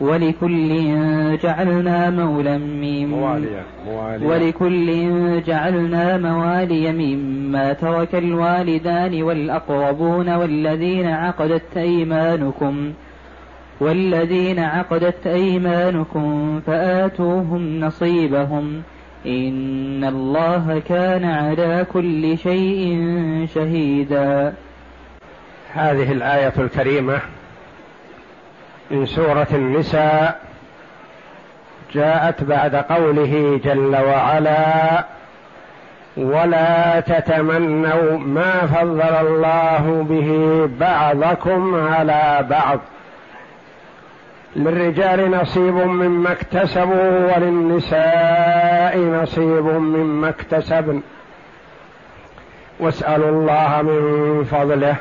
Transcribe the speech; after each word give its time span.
ولكل 0.00 0.68
جعلنا 1.42 2.10
مولا 2.10 2.58
مواليا 2.58 3.64
مواليا. 3.86 4.28
ولكل 4.28 4.88
جعلنا 5.42 6.18
موالي 6.18 6.92
مما 6.92 7.72
ترك 7.72 8.14
الوالدان 8.14 9.22
والأقربون 9.22 10.28
والذين 10.34 11.06
عقدت 11.06 11.76
أيمانكم 11.76 12.92
والذين 13.80 14.58
عقدت 14.58 15.26
أيمانكم 15.26 16.60
فآتوهم 16.60 17.80
نصيبهم. 17.80 18.82
إن 19.26 20.04
الله 20.04 20.82
كان 20.88 21.24
على 21.24 21.86
كل 21.92 22.38
شيء 22.38 22.98
شهيدا. 23.54 24.54
هذه 25.72 26.12
الآية 26.12 26.52
الكريمة 26.58 27.20
من 28.90 29.06
سورة 29.06 29.46
النساء 29.52 30.40
جاءت 31.94 32.44
بعد 32.44 32.76
قوله 32.76 33.60
جل 33.64 33.96
وعلا 33.96 35.04
ولا 36.16 37.00
تتمنوا 37.00 38.18
ما 38.18 38.66
فضل 38.66 39.00
الله 39.00 40.06
به 40.10 40.68
بعضكم 40.80 41.88
على 41.88 42.46
بعض. 42.50 42.80
للرجال 44.56 45.30
نصيب 45.30 45.74
مما 45.74 46.32
اكتسبوا 46.32 47.36
وللنساء 47.36 48.98
نصيب 48.98 49.64
مما 49.64 50.28
اكتسبن. 50.28 51.00
واسألوا 52.80 53.30
الله 53.30 53.82
من 53.82 54.44
فضله. 54.44 54.96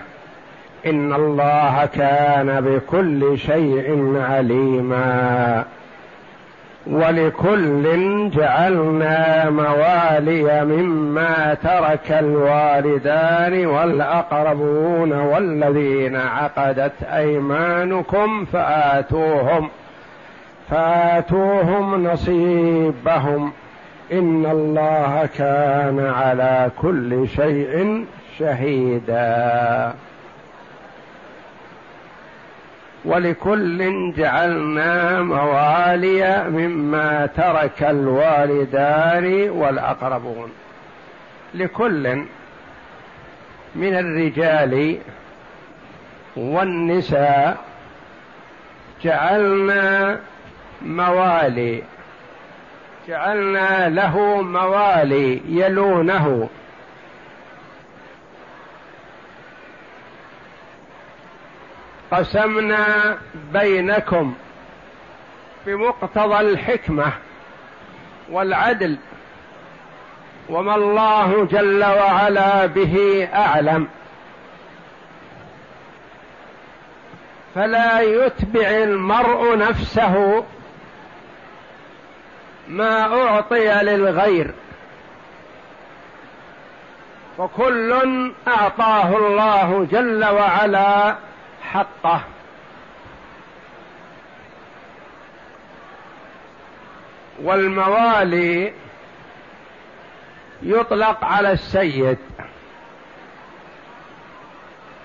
إن 0.86 1.14
الله 1.14 1.86
كان 1.86 2.62
بكل 2.62 3.38
شيء 3.38 4.18
عليما 4.18 5.64
ولكل 6.88 7.84
جعلنا 8.30 9.50
موالي 9.50 10.66
مما 10.66 11.54
ترك 11.64 12.12
الوالدان 12.12 13.66
والأقربون 13.66 15.12
والذين 15.12 16.16
عقدت 16.16 17.04
أيمانكم 17.04 18.46
فآتوهم 18.46 19.70
فآتوهم 20.70 22.08
نصيبهم. 22.08 23.52
إن 24.12 24.46
الله 24.46 25.30
كان 25.38 26.00
على 26.00 26.72
كل 26.82 27.28
شيء 27.28 28.06
شهيدا. 28.40 29.94
ولكل 33.06 34.14
جعلنا 34.18 35.22
موالي 35.22 36.44
مما 36.50 37.26
ترك 37.26 37.84
الوالدان 37.84 39.50
والأقربون. 39.50 40.52
لكل 41.54 42.16
من 43.76 43.96
الرجال 43.98 44.98
والنساء 46.36 47.58
جعلنا 49.04 50.20
موالي 50.82 51.84
جعلنا 53.08 53.90
له 53.90 54.42
موالي 54.42 55.42
يلونه. 55.50 56.50
قسمنا 62.12 63.18
بينكم 63.54 64.34
بمقتضى 65.66 66.40
الحكمة 66.40 67.14
والعدل 68.30 68.98
وما 70.50 70.76
الله 70.76 71.46
جل 71.46 71.84
وعلا 71.84 72.66
به 72.66 73.28
أعلم. 73.34 73.88
فلا 77.56 78.02
يتبع 78.02 78.68
المرء 78.68 79.58
نفسه 79.58 80.46
ما 82.68 83.24
أعطي 83.24 83.84
للغير. 83.84 84.54
وكل 87.38 88.32
أعطاه 88.48 89.18
الله 89.18 89.88
جل 89.92 90.26
وعلا 90.26 91.16
حقه 91.74 92.22
والموالي 97.44 98.74
يطلق 100.62 101.26
على 101.26 101.52
السيد 101.52 102.18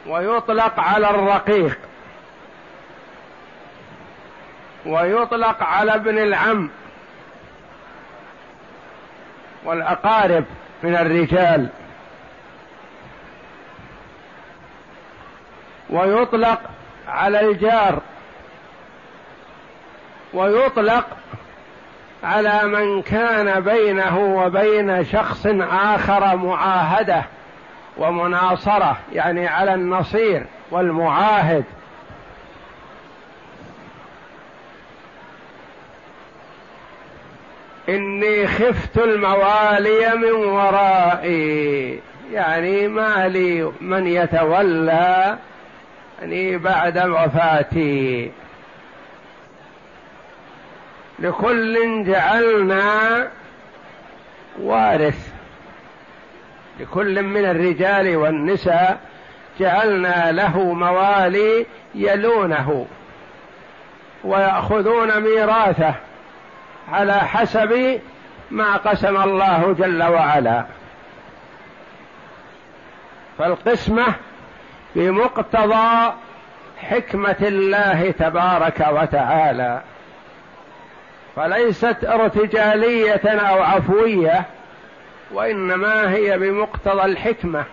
ويطلق 0.06 0.80
على 0.80 1.10
الرقيق 1.10 1.78
ويطلق 4.86 5.62
على 5.62 5.94
ابن 5.94 6.18
العم 6.18 6.70
والأقارب 9.64 10.44
من 10.82 10.96
الرجال. 10.96 11.68
ويطلق 15.94 16.60
على 17.08 17.40
الجار 17.40 17.98
ويطلق 20.34 21.04
على 22.24 22.60
من 22.64 23.02
كان 23.02 23.60
بينه 23.60 24.18
وبين 24.18 25.04
شخص 25.04 25.46
آخر 25.70 26.36
معاهدة 26.36 27.24
ومناصرة 27.96 28.96
يعني 29.12 29.48
على 29.48 29.74
النصير 29.74 30.46
والمعاهد. 30.70 31.64
إني 37.88 38.46
خفت 38.46 38.98
الموالي 38.98 40.14
من 40.16 40.32
ورائي 40.32 42.00
يعني 42.32 42.88
ما 42.88 43.28
لي 43.28 43.72
من 43.80 44.06
يتولى 44.06 45.38
يعني 46.20 46.58
بعد 46.58 46.98
وفاتي 46.98 48.32
لكل 51.18 52.04
جعلنا 52.04 53.28
وارث. 54.60 55.32
لكل 56.80 57.22
من 57.22 57.44
الرجال 57.44 58.16
والنساء 58.16 59.00
جعلنا 59.60 60.32
له 60.32 60.58
موالي 60.58 61.66
يلونه 61.94 62.86
ويأخذون 64.24 65.20
ميراثه 65.20 65.94
على 66.88 67.14
حسب 67.14 68.00
ما 68.50 68.76
قسم 68.76 69.22
الله 69.22 69.74
جل 69.78 70.02
وعلا. 70.02 70.64
فالقسمة 73.38 74.14
بمقتضى 74.94 76.12
حكمة 76.78 77.36
الله 77.42 78.10
تبارك 78.10 78.86
وتعالى. 78.90 79.82
فليست 81.36 82.04
ارتجالية 82.04 83.28
أو 83.28 83.62
عفوية 83.62 84.44
وإنما 85.32 86.12
هي 86.12 86.38
بمقتضى 86.38 87.04
الحكمة. 87.04 87.64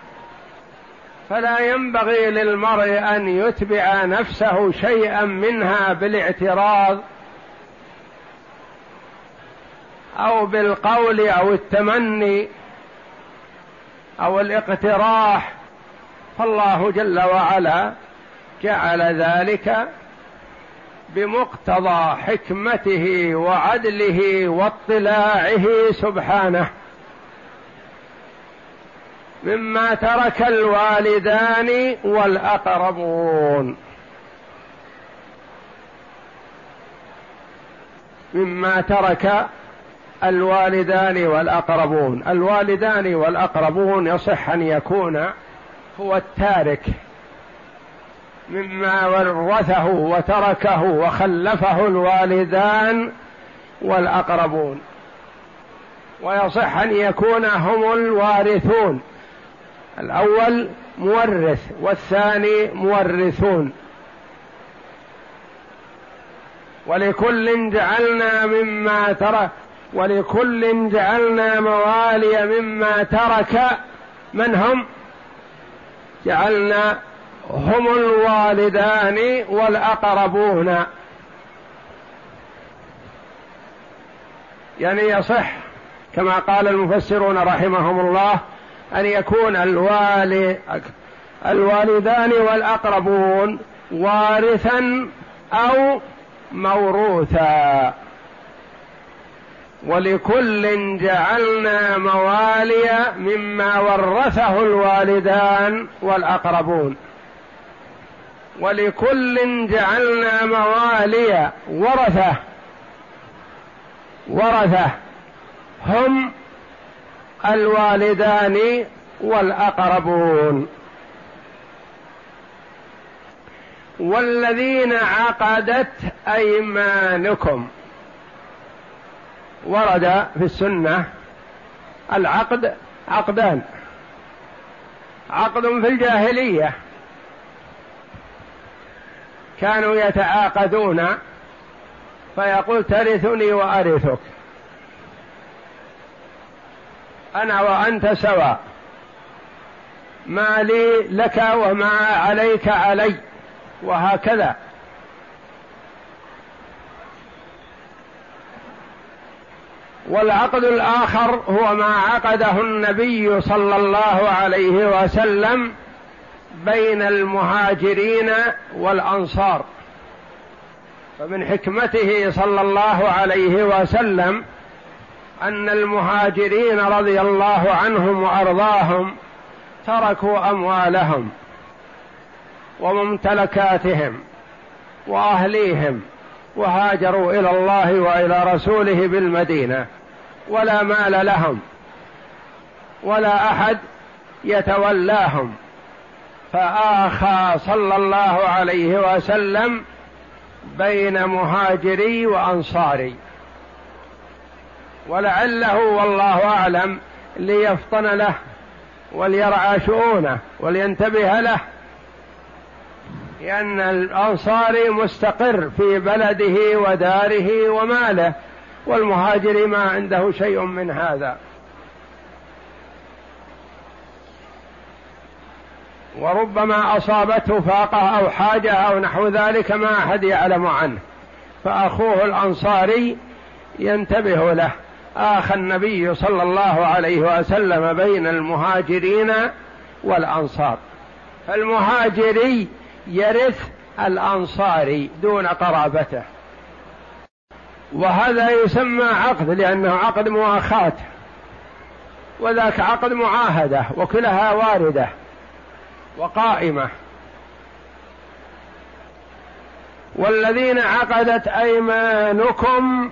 فلا 1.30 1.58
ينبغي 1.58 2.30
للمرء 2.30 2.98
أن 2.98 3.28
يتبع 3.28 4.04
نفسه 4.04 4.72
شيئا 4.72 5.24
منها 5.24 5.92
بالاعتراض 5.92 6.98
أو 10.18 10.46
بالقول 10.46 11.28
أو 11.28 11.52
التمني 11.52 12.48
أو 14.20 14.40
الاقتراح 14.40 15.52
فالله 16.42 16.90
جل 16.90 17.20
وعلا 17.20 17.92
جعل 18.62 19.02
ذلك 19.02 19.88
بمقتضى 21.08 22.16
حكمته 22.22 23.34
وعدله 23.34 24.48
واطلاعه 24.48 25.66
سبحانه. 25.90 26.68
مما 29.44 29.94
ترك 29.94 30.42
الوالدان 30.42 31.96
والأقربون. 32.04 33.76
مما 38.34 38.80
ترك 38.80 39.46
الوالدان 40.24 41.26
والأقربون. 41.26 42.22
الوالدان 42.28 43.14
والأقربون 43.14 44.06
يصح 44.06 44.50
أن 44.50 44.62
يكون 44.62 45.32
هو 46.00 46.16
التارك 46.16 46.82
مما 48.50 49.06
ورثه 49.06 49.86
وتركه 49.86 50.82
وخلفه 50.82 51.86
الوالدان 51.86 53.12
والأقربون. 53.82 54.80
ويصح 56.22 56.76
أن 56.76 56.92
يكون 56.92 57.44
هم 57.44 57.92
الوارثون. 57.92 59.00
الأول 59.98 60.68
مورث 60.98 61.70
والثاني 61.80 62.70
مورثون. 62.74 63.72
ولكل 66.86 67.70
جعلنا 67.70 68.46
مما 68.46 69.12
ترك 69.12 69.50
ولكل 69.92 70.90
جعلنا 70.90 71.60
موالي 71.60 72.60
مما 72.60 73.02
ترك. 73.02 73.78
من 74.34 74.54
هم؟ 74.54 74.86
جعلنا 76.26 76.98
هم 77.50 77.86
الوالدان 77.88 79.44
والأقربون. 79.48 80.84
يعني 84.80 85.02
يصح 85.02 85.52
كما 86.14 86.38
قال 86.38 86.68
المفسرون 86.68 87.38
رحمهم 87.38 88.00
الله 88.00 88.40
أن 88.94 89.06
يكون 89.06 89.56
الوالي 89.56 90.58
الوالدان 91.46 92.32
والأقربون 92.32 93.58
وارثا 93.90 95.08
أو 95.52 96.00
موروثا. 96.52 97.94
ولكل 99.86 100.98
جعلنا 100.98 101.98
موالي 101.98 103.12
مما 103.18 103.78
ورثه 103.80 104.62
الوالدان 104.62 105.86
والأقربون. 106.02 106.96
ولكل 108.60 109.66
جعلنا 109.66 110.46
موالي 110.46 111.50
ورثه 111.68 112.36
ورثه 114.28 114.90
هم 115.86 116.32
الوالدان 117.44 118.84
والأقربون. 119.20 120.68
والذين 124.00 124.92
عقدت 124.92 125.92
أيمانكم 126.28 127.68
ورد 129.66 130.26
في 130.38 130.44
السنة 130.44 131.04
العقد 132.12 132.74
عقدان. 133.08 133.62
عقد 135.30 135.62
في 135.62 135.88
الجاهلية. 135.88 136.72
كانوا 139.60 139.94
يتعاقدون 139.94 141.08
فيقول 142.34 142.84
ترثني 142.84 143.52
وأرثك. 143.52 144.18
أنا 147.36 147.60
وأنت 147.60 148.12
سواء 148.12 148.60
ما 150.26 150.62
لي 150.62 151.02
لك 151.10 151.42
وما 151.54 151.90
عليك 152.26 152.68
علي 152.68 153.14
وهكذا. 153.82 154.56
والعقد 160.12 160.64
الآخر 160.64 161.40
هو 161.48 161.74
ما 161.74 161.94
عقده 161.96 162.60
النبي 162.60 163.40
صلى 163.40 163.76
الله 163.76 164.28
عليه 164.42 165.02
وسلم 165.02 165.72
بين 166.64 167.02
المهاجرين 167.02 168.30
والأنصار. 168.76 169.64
فمن 171.18 171.44
حكمته 171.44 172.30
صلى 172.30 172.60
الله 172.60 173.08
عليه 173.18 173.64
وسلم 173.64 174.44
أن 175.42 175.68
المهاجرين 175.68 176.80
رضي 176.80 177.20
الله 177.20 177.70
عنهم 177.82 178.22
وأرضاهم 178.22 179.14
تركوا 179.86 180.50
أموالهم 180.50 181.30
وممتلكاتهم 182.80 184.20
وأهليهم 185.06 186.00
وهاجروا 186.56 187.32
إلى 187.32 187.50
الله 187.50 188.00
وإلى 188.00 188.54
رسوله 188.54 189.06
بالمدينة. 189.06 189.86
ولا 190.48 190.82
مال 190.82 191.26
لهم 191.26 191.60
ولا 193.02 193.52
أحد 193.52 193.78
يتولاهم. 194.44 195.54
فآخى 196.52 197.58
صلى 197.58 197.96
الله 197.96 198.40
عليه 198.48 199.14
وسلم 199.14 199.84
بين 200.78 201.24
مهاجري 201.24 202.26
وأنصاري. 202.26 203.16
ولعله 205.08 205.78
والله 205.78 206.44
أعلم 206.44 206.98
ليفطن 207.36 208.04
له 208.04 208.34
وليرعى 209.12 209.80
شؤونه 209.80 210.38
ولينتبه 210.60 211.40
له 211.40 211.58
لأن 213.40 213.80
الأنصاري 213.80 214.90
مستقر 214.90 215.70
في 215.76 215.98
بلده 215.98 216.78
وداره 216.78 217.68
وماله. 217.68 218.32
والمهاجر 218.86 219.66
ما 219.66 219.78
عنده 219.78 220.32
شيء 220.32 220.60
من 220.60 220.90
هذا. 220.90 221.36
وربما 226.18 226.96
أصابته 226.96 227.60
فاقة 227.60 228.18
أو 228.18 228.30
حاجة 228.30 228.72
أو 228.72 228.98
نحو 228.98 229.28
ذلك 229.28 229.72
ما 229.72 229.98
أحد 229.98 230.24
يعلم 230.24 230.66
عنه. 230.66 230.98
فأخوه 231.64 232.24
الأنصاري 232.24 233.16
ينتبه 233.78 234.52
له. 234.52 234.70
اخى 235.16 235.54
النبي 235.54 236.14
صلى 236.14 236.42
الله 236.42 236.86
عليه 236.86 237.38
وسلم 237.38 237.92
بين 237.92 238.26
المهاجرين 238.26 239.32
والأنصار. 240.04 240.78
فالمهاجري 241.46 242.68
يرث 243.06 243.68
الأنصاري 244.00 245.10
دون 245.22 245.46
قرابته. 245.46 246.22
وهذا 247.94 248.50
يسمى 248.50 249.04
عقد 249.04 249.50
لأنه 249.50 249.92
عقد 249.94 250.28
مؤاخاة. 250.28 250.92
وذاك 252.40 252.80
عقد 252.80 253.12
معاهدة 253.12 253.84
وكلها 253.96 254.52
واردة 254.52 255.08
وقائمة. 256.18 256.88
والذين 260.16 260.78
عقدت 260.78 261.48
أيمانكم 261.48 263.10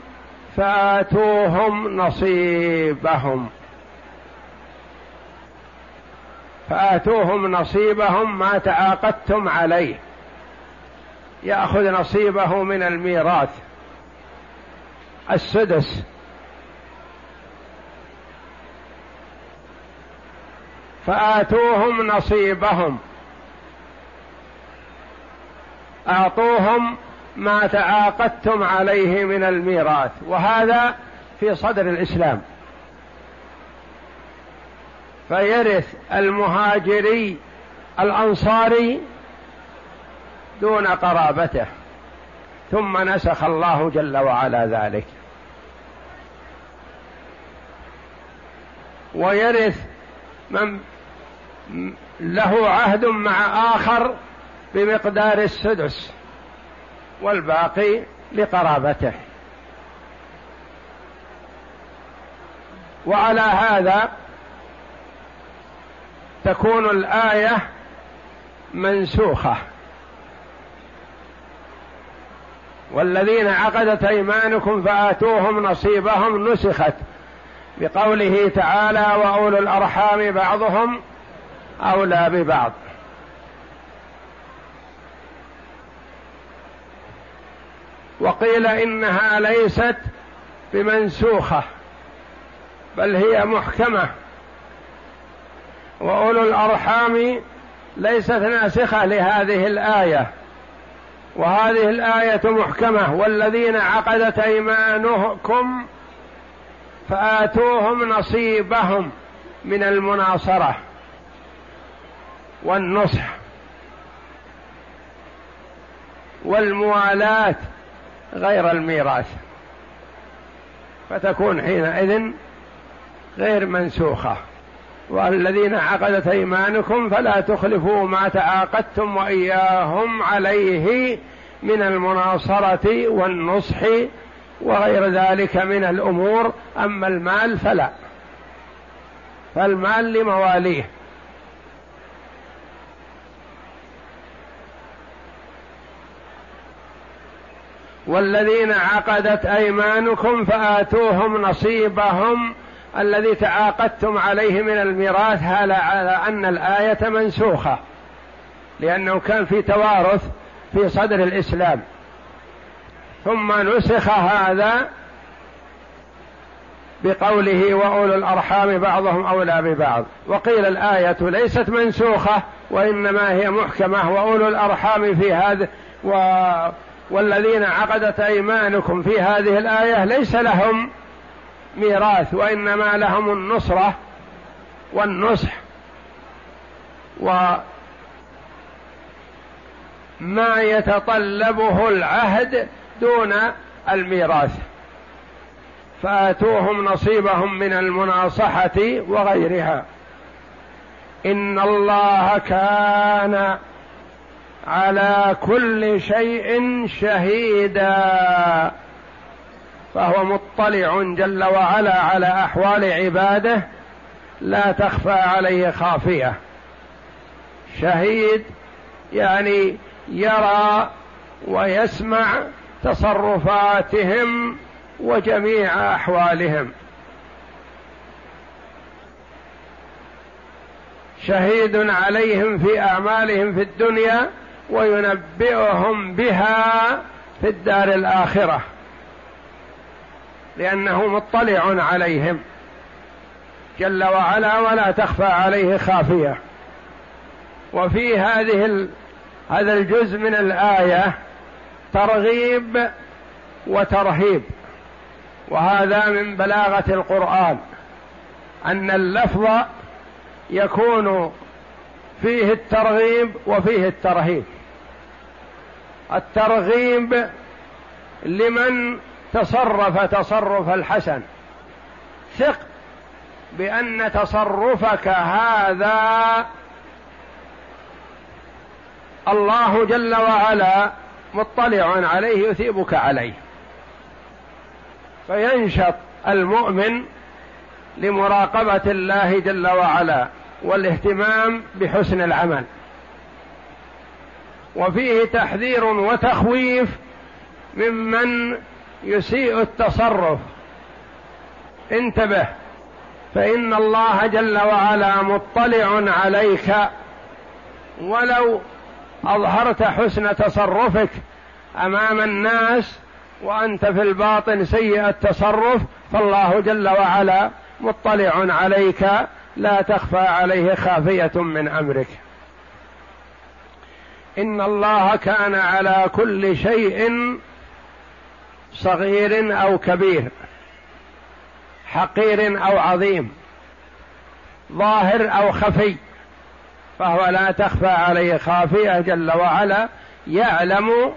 فاتوهم 0.57 1.97
نصيبهم. 1.97 3.49
فاتوهم 6.71 7.53
نصيبهم 7.53 8.39
ما 8.39 8.59
تعاقدتم 8.59 9.49
عليه. 9.49 9.95
يأخذ 11.43 11.91
نصيبه 11.91 12.63
من 12.63 12.83
الميراث. 12.83 13.70
السدس. 15.33 16.03
فآتوهم 21.07 22.07
نصيبهم. 22.07 22.99
أعطوهم 26.09 26.97
ما 27.37 27.67
تعاقدتم 27.67 28.63
عليه 28.63 29.25
من 29.25 29.45
الميراث 29.45 30.11
وهذا 30.27 30.95
في 31.41 31.55
صدر 31.55 31.83
الإسلام. 31.83 32.43
فيرث 35.29 35.95
المهاجري 36.13 37.37
الأنصاري 38.01 39.01
دون 40.61 40.87
قرابته 40.87 41.67
ثم 42.71 43.09
نسخ 43.09 43.45
الله 43.45 43.91
جل 43.91 44.17
وعلا 44.17 44.67
ذلك. 44.67 45.05
ويرث 49.15 49.87
من 50.51 50.79
له 52.21 52.69
عهد 52.69 53.05
مع 53.05 53.47
آخر 53.75 54.15
بمقدار 54.75 55.39
السدس 55.39 56.13
والباقي 57.23 58.03
لقرابته. 58.33 59.13
وعلى 63.07 63.41
هذا 63.41 64.09
تكون 66.45 66.91
الآية 66.91 67.57
منسوخة. 68.75 69.57
والذين 72.93 73.49
عقدت 73.49 74.05
أيمانكم 74.05 74.83
فآتوهم 74.83 75.63
نصيبهم 75.63 76.53
نسخت. 76.53 76.95
بقوله 77.81 78.49
تعالى 78.49 79.17
وأولو 79.25 79.59
الأرحام 79.59 80.31
بعضهم 80.31 81.01
أولى 81.83 82.27
ببعض. 82.33 82.73
وقيل 88.21 88.67
إنها 88.67 89.41
ليست 89.41 89.97
بمنسوخة 90.73 91.63
بل 92.97 93.17
هي 93.17 93.45
محكمة. 93.45 94.09
وأولو 96.01 96.43
الأرحام 96.43 97.41
ليست 97.97 98.31
ناسخة 98.31 99.05
لهذه 99.05 99.67
الآية 99.67 100.27
وهذه 101.37 101.91
الآية 101.91 102.41
محكمة 102.45 103.15
والذين 103.15 103.77
عقدت 103.77 104.39
أيمانكم 104.39 105.87
فآتوهم 107.09 108.09
نصيبهم 108.09 109.11
من 109.65 109.83
المناصرة 109.83 110.77
والنصح 112.63 113.41
والموالاة 116.45 117.55
غير 118.35 118.71
الميراث 118.71 119.35
فتكون 121.11 121.63
حينئذ 121.63 122.31
غير 123.39 123.67
منسوخة 123.67 124.37
والذين 125.11 125.75
عقدت 125.75 126.27
أيمانكم 126.27 127.11
فلا 127.11 127.41
تخلفوا 127.41 128.09
ما 128.09 128.29
تعاقدتم 128.29 129.17
وإياهم 129.17 130.23
عليه 130.23 131.19
من 131.63 131.83
المناصرة 131.83 133.09
والنصح 133.09 133.77
وغير 134.61 135.07
ذلك 135.09 135.57
من 135.57 135.85
الأمور 135.85 136.53
أما 136.79 137.07
المال 137.07 137.59
فلا. 137.59 137.91
فالمال 139.55 140.13
لمواليه. 140.13 140.85
والذين 148.07 148.73
عقدت 148.73 149.47
أيمانكم 149.47 150.45
فآتوهم 150.45 151.43
نصيبهم. 151.43 152.55
الذي 152.99 153.35
تعاقدتم 153.35 154.19
عليه 154.19 154.63
من 154.63 154.79
الميراث 154.79 155.43
على 155.43 155.75
أن 156.29 156.45
الآية 156.45 157.09
منسوخة 157.09 157.79
لأنه 158.81 159.21
كان 159.21 159.45
في 159.45 159.63
توارث 159.63 160.25
في 160.73 160.89
صدر 160.89 161.23
الإسلام. 161.23 161.81
ثم 163.25 163.53
نسخ 163.53 164.09
هذا 164.09 164.89
بقوله 167.05 167.75
وأولو 167.75 168.15
الأرحام 168.15 168.79
بعضهم 168.79 169.27
أولى 169.27 169.63
ببعض. 169.63 170.05
وقيل 170.27 170.67
الآية 170.67 171.17
ليست 171.21 171.69
منسوخة 171.69 172.43
وإنما 172.71 173.33
هي 173.33 173.51
محكمة. 173.51 174.11
وأولو 174.11 174.49
الأرحام 174.49 175.15
في 175.15 175.33
هذا 175.35 175.69
و 176.05 176.13
والذين 177.11 177.65
عقدت 177.65 178.21
أيمانكم 178.21 179.03
في 179.03 179.21
هذه 179.21 179.59
الآية 179.59 180.05
ليس 180.05 180.35
لهم 180.35 180.91
ميراث 181.77 182.35
وإنما 182.35 182.97
لهم 182.97 183.33
النصرة 183.33 183.95
والنصح. 184.93 185.53
وما 187.21 187.63
يتطلبه 190.61 191.89
العهد 191.89 192.69
دون 193.01 193.35
الميراث. 193.91 194.59
فآتوهم 196.03 196.85
نصيبهم 196.85 197.59
من 197.59 197.73
المناصحة 197.73 198.81
وغيرها. 199.09 199.85
إن 201.27 201.59
الله 201.59 202.39
كان 202.39 203.57
على 204.67 205.37
كل 205.41 206.01
شيء 206.01 206.87
شهيدا. 206.87 208.71
فهو 209.95 210.25
مطلع 210.25 211.03
جل 211.03 211.45
وعلا 211.45 212.01
على 212.01 212.27
أحوال 212.27 212.93
عباده 212.93 213.63
لا 214.41 214.73
تخفى 214.73 215.13
عليه 215.13 215.71
خافية. 215.71 216.35
شهيد 217.81 218.45
يعني 219.13 219.77
يرى 220.09 220.91
ويسمع 221.49 222.27
تصرفاتهم 222.85 224.57
وجميع 225.01 225.95
أحوالهم 225.95 226.73
شهيد 231.27 231.77
عليهم 231.91 232.59
في 232.59 232.81
أعمالهم 232.81 233.55
في 233.55 233.63
الدنيا 233.63 234.31
وينبئهم 234.71 236.13
بها 236.13 237.03
في 237.41 237.49
الدار 237.49 237.89
الآخرة 237.89 238.61
لأنه 240.57 241.07
مطلع 241.07 241.85
عليهم 241.85 242.41
جل 243.79 244.05
وعلا 244.05 244.59
ولا 244.59 244.91
تخفى 244.91 245.25
عليه 245.25 245.77
خافية 245.77 246.39
وفي 247.73 248.19
هذه. 248.19 248.89
هذا 249.51 249.73
الجزء 249.73 250.19
من 250.19 250.35
الآية 250.35 251.15
ترغيب 251.93 252.91
وترهيب. 253.67 254.43
وهذا 255.49 256.09
من 256.09 256.37
بلاغة 256.37 256.85
القرآن 256.89 257.59
أن 258.67 258.91
اللفظ 258.91 259.49
يكون 260.51 261.33
فيه 262.23 262.53
الترغيب 262.53 263.33
وفيه 263.47 263.89
الترهيب. 263.89 264.45
الترغيب 266.13 267.29
لمن 268.23 268.99
تصرف 269.33 269.99
تصرف 269.99 270.69
الحسن. 270.69 271.23
ثق 272.39 272.59
بأن 273.53 274.13
تصرفك 274.13 275.09
هذا 275.09 276.47
الله 279.29 279.85
جل 279.85 280.15
وعلا 280.15 280.91
مطلع 281.35 282.07
عليه 282.07 282.49
يثيبك 282.49 282.95
عليه. 282.95 283.33
فينشط 285.27 285.95
المؤمن 286.29 287.05
لمراقبة 287.99 288.91
الله 288.91 289.39
جل 289.39 289.67
وعلا 289.67 290.29
والاهتمام 290.63 291.63
بحسن 291.75 292.21
العمل. 292.21 292.65
وفيه 294.77 295.25
تحذير 295.25 295.85
وتخويف 295.85 296.89
ممن 297.77 298.57
يسيء 299.05 299.61
التصرف. 299.61 300.39
انتبه 301.93 302.47
فإن 303.35 303.75
الله 303.75 304.27
جل 304.27 304.59
وعلا 304.59 305.23
مطلع 305.23 306.13
عليك 306.13 306.75
ولو 308.01 308.61
أظهرت 309.25 309.83
حسن 309.83 310.37
تصرفك 310.37 311.11
أمام 311.77 312.21
الناس 312.21 312.99
وأنت 313.43 313.87
في 313.87 314.03
الباطن 314.03 314.65
سيء 314.65 315.09
التصرف 315.09 315.83
فالله 316.13 316.61
جل 316.61 316.89
وعلا 316.89 317.51
مطلع 317.81 318.55
عليك 318.55 319.07
لا 319.57 319.83
تخفى 319.83 320.19
عليه 320.19 320.75
خافية 320.75 321.31
من 321.35 321.69
أمرك. 321.69 322.09
إن 324.39 324.61
الله 324.61 325.17
كان 325.17 325.55
على 325.55 326.11
كل 326.13 326.57
شيء 326.57 327.11
صغير 328.73 329.63
أو 329.63 329.79
كبير 329.79 330.29
حقير 331.87 332.67
أو 332.67 332.79
عظيم 332.79 333.33
ظاهر 334.73 335.37
أو 335.37 335.53
خفي. 335.53 335.97
فهو 337.01 337.27
لا 337.27 337.51
تخفى 337.51 337.87
عليه 337.87 338.37
خافية 338.37 339.01
جل 339.01 339.33
وعلا 339.37 339.89
يعلم 340.27 341.13